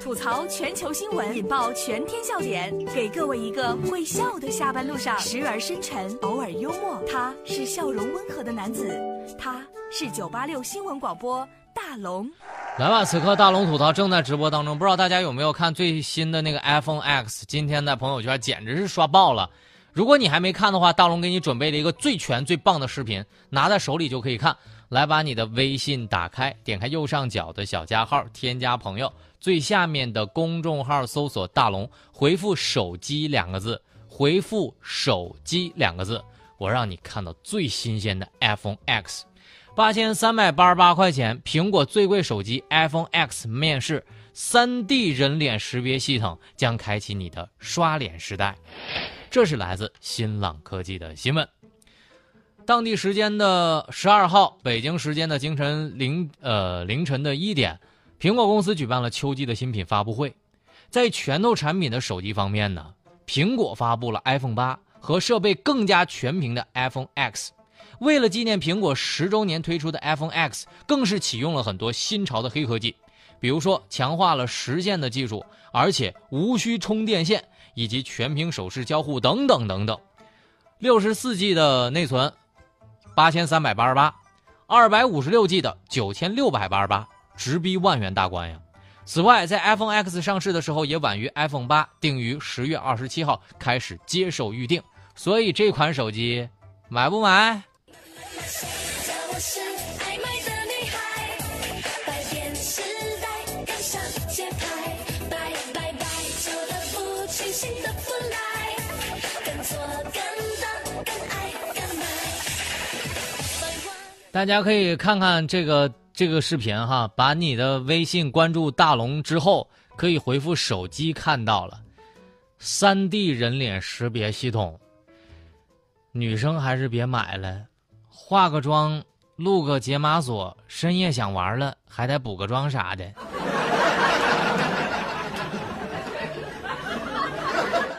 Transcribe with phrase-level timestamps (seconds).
[0.00, 7.02] 吐槽全球新闻，引爆全天笑点，给各位一个会笑的下班路上，时而深沉，偶尔幽默。
[7.10, 8.96] 他是笑容温和的男子，
[9.36, 9.60] 他
[9.90, 12.30] 是九八六新闻广播大龙。
[12.78, 17.44] 来吧，此刻大龙吐槽正在直播当中，不知道大家有没有看最新的那个 iPhone X？
[17.48, 19.50] 今天在朋友圈简直是刷爆了。
[19.92, 24.56] 如果你还没看的话，大龙给你准备了一个最全最棒的视频，拿在手里就可以看。
[24.90, 29.10] 来，把你的微信打开，点开右上角的小加号，添加朋友，
[29.42, 36.22] 最下面的公众号搜索“大龙”，回复“手机”两个字，回复“手机”两个字，
[36.58, 39.24] 我让你看到最新鲜的 iPhone X，
[39.74, 48.56] 八千三百八十八块钱，苹果最贵手机 iPhone X 面世，三 D 人脸识别系统将开启你的刷脸时代。
[49.28, 51.48] 这是来自新浪科技的新闻。
[52.64, 57.80] 当地时间的十二号，北京时间的凌晨零呃凌晨的一点，
[58.22, 60.32] 苹果公司举办了秋季的新品发布会。
[60.90, 62.94] 在拳头产品的手机方面呢，
[63.26, 67.50] 苹果发布了 iPhone 八和设备更加全屏的 iPhone X。
[67.98, 72.94] 为了纪念苹果十周年推出的 iPhone X，更是启用了很多新潮的黑科技，
[73.40, 77.42] 比如说强化了实线的技术，而且无需充电线，
[77.74, 79.98] 以及全屏手势交互等等等等。
[80.78, 82.32] 六十四 G 的内存。
[83.16, 84.14] 八千三百八十八，
[84.68, 88.58] 二百五十六 G 的九千六百八十八，直逼万元大关呀！
[89.04, 94.80] 此外，在 iPhone X 上市的时候，也晚于 iPhone 八，定于十月二十七号开始接受预定。
[95.14, 96.48] 所以这款手机
[96.88, 97.62] 买不买？
[114.30, 121.80] 大家可以看看这个这个视频哈，把你的微信关注大龙之后，可以回复手机看到了，
[122.58, 124.78] 三 D 人脸识别系统。
[126.12, 127.62] 女生还是别买了，
[128.10, 129.02] 化个妆，
[129.36, 133.10] 录个解码锁，深夜想玩了还得补个妆啥的，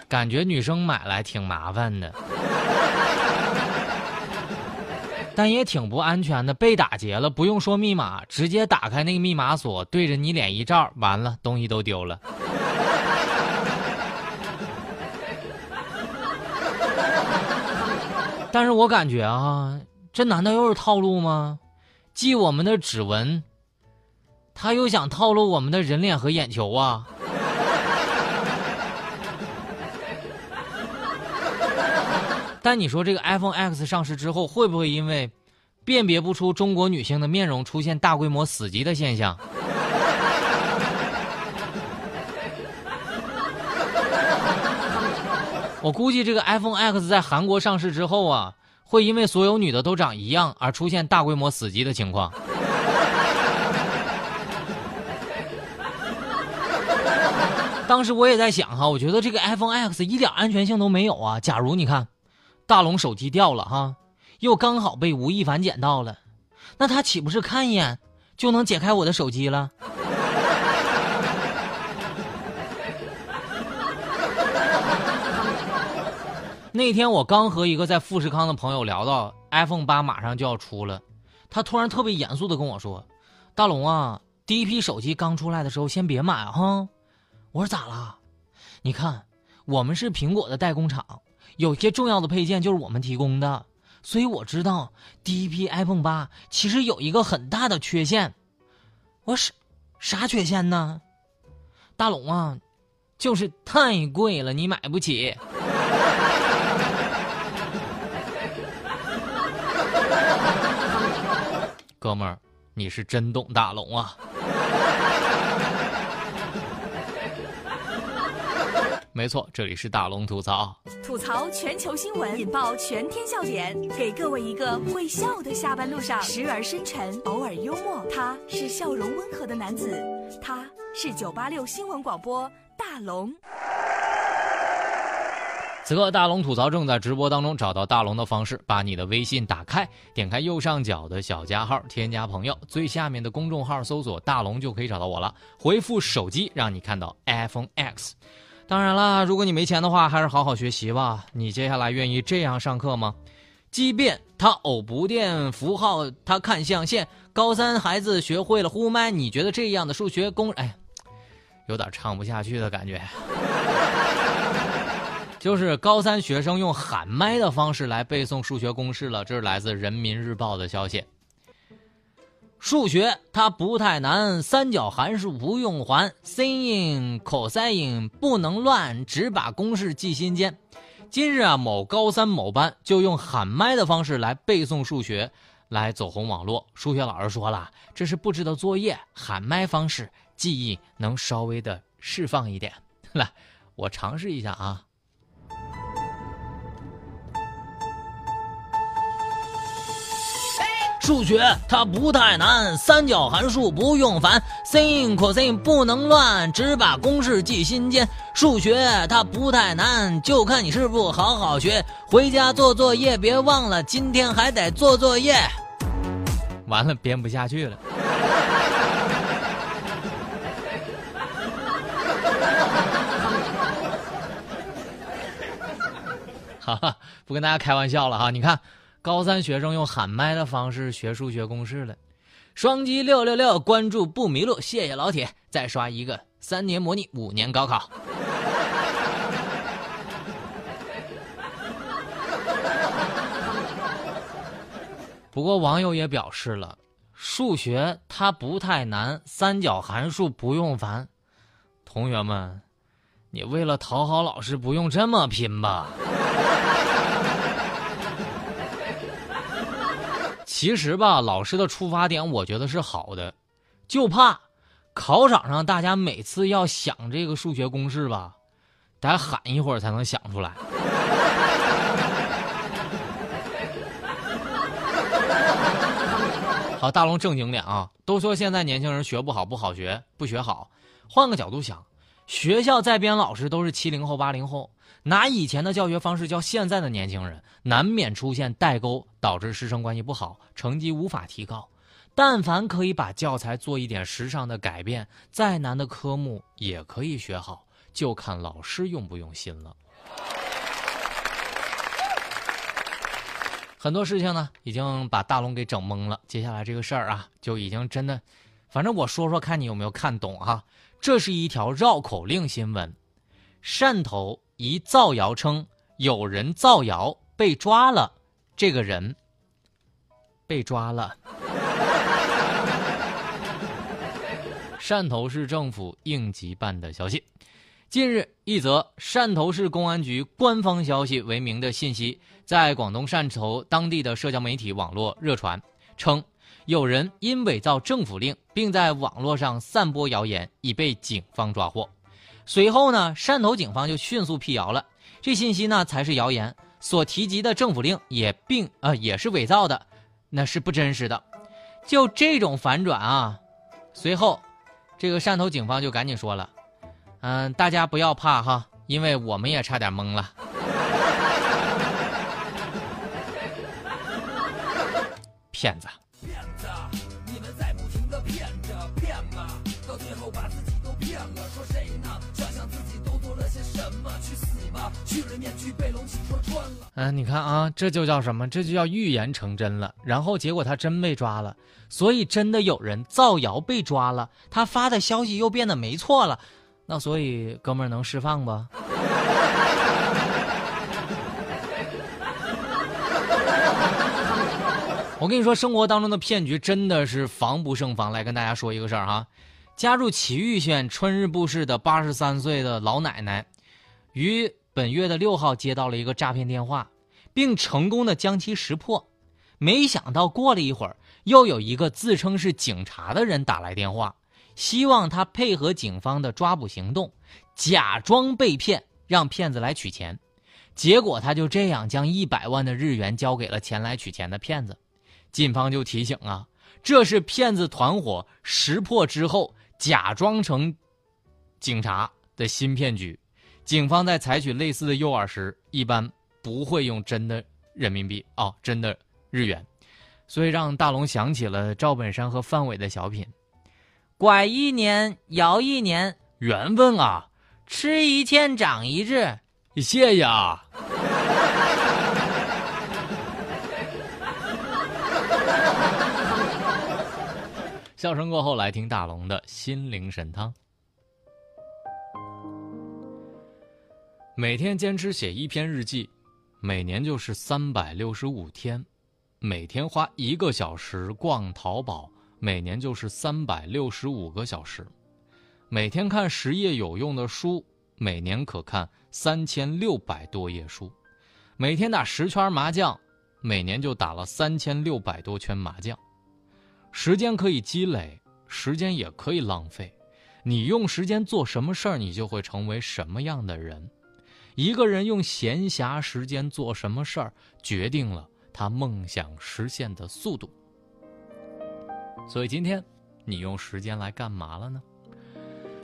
[0.08, 2.14] 感觉女生买来挺麻烦的。
[5.36, 12.20] 但也挺不安全的，被打劫了，不用说密码，直接打开那个密码锁，对着你脸一照，完了，东西都丢了。
[18.52, 19.80] 但是我感觉啊，
[20.12, 21.58] 这难道又是套路吗？
[22.14, 23.44] 记我们的指纹，
[24.54, 27.08] 他又想套路我们的人脸和眼球啊？
[32.64, 35.30] 但你说这个 iPhone X 上市之后，会不会因为
[35.84, 39.38] 辨别不出中国女性的面容，出现大规模死机的现象？
[45.84, 48.54] 我估计这个 iPhone X 在韩国上市之后啊，
[48.86, 52.32] 会因为所有女的都长一样而出现大规模死机的情况。
[57.90, 61.42] 当时我也在想哈，我觉得这个 iPhone X 一点安全性都没有啊。
[61.42, 62.08] 假如你看。
[62.74, 63.96] 大龙手机掉了哈，
[64.40, 66.18] 又刚好被吴亦凡捡到了，
[66.76, 68.00] 那他岂不是看一眼
[68.36, 69.70] 就能解开我的手机了？
[76.72, 81.00] 那天我刚和一个在富士康的朋友聊到 iPhone 八马上就要出了，
[81.52, 83.06] 他突然特别严肃的跟我说
[83.54, 86.90] ：“大龙啊，第一批手机刚出来的时候先别买哈。”
[87.54, 88.16] 我说咋了？
[88.82, 89.24] 你看，
[89.66, 91.06] 我们是苹果的代工厂。
[91.58, 93.66] 有些重要的配件就是我们提供的，
[94.02, 94.92] 所以我知道
[95.24, 98.34] 第一批 iPhone 八其实有一个很大的缺陷。
[99.24, 99.54] 我是
[100.00, 101.00] 啥缺陷呢？
[101.96, 102.58] 大龙啊，
[103.18, 105.36] 就是太贵了，你买不起。
[112.00, 112.38] 哥们儿，
[112.74, 114.18] 你是真懂大龙啊！
[119.16, 128.04] 没错，这里是大龙吐槽，吐槽全球新闻，引爆全天笑点，给各位一个会笑的下班路上，时而深沉，偶尔幽默。
[128.12, 130.04] 他是笑容温和的男子，
[130.42, 130.66] 他
[130.96, 133.32] 是九八六新闻广播大龙。
[135.86, 145.32] 此刻大龙吐槽正在直播当中，找到大龙的方式，把你的微信打开，点开右上角的小加号，添加朋友，最下面的公众号搜索大龙就可以找到我了。
[145.60, 148.16] 回复手机，让你看到 iPhone X。
[148.68, 151.26] 当然了，如果你没钱的话，还是好好学习吧。
[151.34, 153.14] 你接下来愿意这样上课吗？
[153.72, 157.08] 奇变，他偶不变符号，他看象限。
[157.34, 160.76] 高三孩子学会了呼麦，你觉得这样的数学公，哎，
[161.68, 163.02] 有点唱不下去的感觉。
[165.40, 171.04] 就是高三学生用喊麦的方式来背诵数学公式了，这是来自人民日报的消息。
[172.64, 180.58] 数学它不太难，三角函数不用还，sin、cos 不能乱，只把公式记心间。
[181.10, 185.30] 今日啊，某高三某班就用喊麦的方式来背诵数学，
[185.68, 186.66] 来走红网络。
[186.74, 192.72] 数学老师说了，这是布置的作业，喊麦方式记忆能稍微的释放一点。
[193.12, 193.30] 来，
[193.76, 194.82] 我尝试一下啊。
[201.04, 208.08] 数学它不太难，三角函数不用烦，sin、cos 不能乱，只把公式记心间。
[208.34, 215.36] 数学它不太难，就看你是不好好学，回家做作业别忘了，今天还得做作业。
[216.68, 217.78] 完了，编不下去了。
[226.62, 226.96] 哈哈，
[227.26, 228.58] 不跟大家开玩笑了哈，你看。
[229.04, 231.94] 高三学生用喊麦的方式学数学公式了，
[232.56, 237.90] 双击六六六关注不迷路，谢谢老铁，再刷一个三年模拟五年高考。
[245.32, 246.78] 不过网友也表示了，
[247.12, 251.10] 数学它不太难，三角函数不用烦。
[251.84, 252.62] 同学们，
[253.32, 255.88] 你为了讨好老师不用这么拼吧。
[260.64, 263.34] 其实吧，老师的出发点我觉得是好的，
[263.86, 264.40] 就怕
[264.94, 268.34] 考场上大家每次要想这个数学公式吧，
[269.02, 270.54] 得喊一会儿才能想出来。
[276.80, 277.90] 好，大龙正经点啊！
[278.06, 280.70] 都说现在年轻人学不好，不好学，不学好。
[281.10, 281.84] 换个角度想，
[282.26, 284.70] 学校在编老师都是七零后、八零后。
[285.06, 291.68] 拿以前的教学方式教现在的年轻人，难免出现代沟，导致师生关系不好，成绩无法提高。
[292.16, 299.76] 但凡可以把教材做一点时尚的改变，再难的科目也可以学好，就看老师用不用心了。
[303.78, 306.18] 很多事情呢，已经把大龙给整懵了。
[306.30, 308.22] 接下来这个事儿啊，就已经真的，
[308.70, 310.64] 反正我说说看你有没有看懂哈。
[311.04, 312.96] 这是一条绕口令新闻，
[313.62, 314.40] 汕头。
[314.56, 315.68] 一造谣称
[315.98, 318.10] 有人造谣被抓了，
[318.56, 319.14] 这个人
[320.48, 321.14] 被抓了。
[324.80, 327.22] 汕头市政府应急办的消息：
[327.90, 335.62] 近日，一则汕头市公安局官方消息为名的信息在广东汕头当地的社交媒体网络热传，
[335.98, 336.24] 称
[336.66, 341.88] 有人因伪造政府令，并在网络上散播谣言，已被警方抓获。
[342.46, 344.86] 随后呢，汕头警方就迅速辟谣了，
[345.22, 349.86] 这信息呢才是谣言，所提及的政府令也并啊也是伪造的，
[350.30, 351.22] 那是不真实的。
[351.86, 353.40] 就这种反转啊，
[353.94, 354.40] 随后，
[354.98, 356.50] 这个汕头警方就赶紧说了，
[357.22, 360.32] 嗯，大家不要怕哈，因为我们也差点懵了。
[365.52, 365.88] 骗子。
[376.96, 378.48] 嗯，你看啊，这就叫什么？
[378.48, 379.96] 这就叫预言成真了。
[380.04, 381.56] 然后结果他真被抓了，
[381.90, 386.38] 所以真的有人造谣被抓了，他发的消息又变得没错了。
[386.86, 388.52] 那所以哥们儿能释放不？
[395.18, 398.12] 我跟你说，生活当中的骗局真的是防不胜防。
[398.12, 399.26] 来跟大家说一个事儿哈，
[399.76, 403.44] 家住祁玉县春日部市的八十三岁的老奶奶，
[404.12, 404.54] 于。
[404.74, 406.90] 本月的六号接到了一个诈骗电话，
[407.34, 409.08] 并成功的将其识破。
[409.60, 414.16] 没想到过了一会儿，又有一个自称是警察的人打来电话，
[414.56, 417.14] 希望他配合警方的抓捕行动，
[417.56, 420.20] 假装被骗，让骗子来取钱。
[420.76, 424.76] 结果他就这样将一百万的日元交给了前来取钱的骗子。
[425.32, 426.48] 警方就提醒啊，
[426.82, 430.76] 这是骗子团伙识破之后假装成
[431.60, 433.20] 警察的新骗局。
[433.66, 436.08] 警方在采取类似的诱饵时，一般
[436.42, 437.44] 不会用真的
[437.74, 438.98] 人民币哦，真的
[439.30, 439.66] 日元，
[440.28, 443.26] 所以让大龙想起了赵本山和范伟的小品
[444.18, 447.28] ：“拐一年，摇一年，缘分啊，
[447.66, 449.40] 吃一堑长一智。”
[449.78, 450.66] 谢谢啊。
[457.96, 460.54] 笑声过后，来听大龙的心灵神汤。
[464.36, 466.10] 每天坚持写一篇日记，
[466.60, 468.84] 每年就是三百六十五天；
[469.38, 472.10] 每天花一个小时逛淘宝，
[472.40, 474.84] 每年就是三百六十五个小时；
[475.70, 477.64] 每天看十页有用的书，
[478.00, 480.88] 每年可看三千六百多页书；
[481.56, 483.00] 每天打十圈麻将，
[483.40, 485.96] 每年就打了三千六百多圈麻将。
[486.92, 489.94] 时间可以积累，时间也可以浪费。
[490.44, 493.88] 你用时间做什么事儿，你就会成为什么样的人。
[494.56, 500.50] 一个人用闲暇时间做什么事儿，决定了他梦想实现的速度。
[502.30, 502.84] 所以今天，
[503.26, 504.82] 你用时间来干嘛了呢？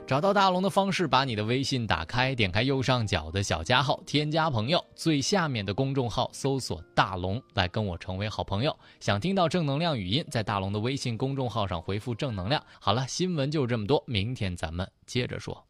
[0.06, 8.76] 找到大龙的方式，把你的微信打开，点开右上角的小加号，添加朋友，最下面的公众号搜索“大龙”，来跟我成为好朋友。
[8.98, 12.60] 想听到正能量语音，在大龙的微信公众号上回复“正能量”。
[12.80, 15.64] 好了，新闻就这么多，明天咱们接着说。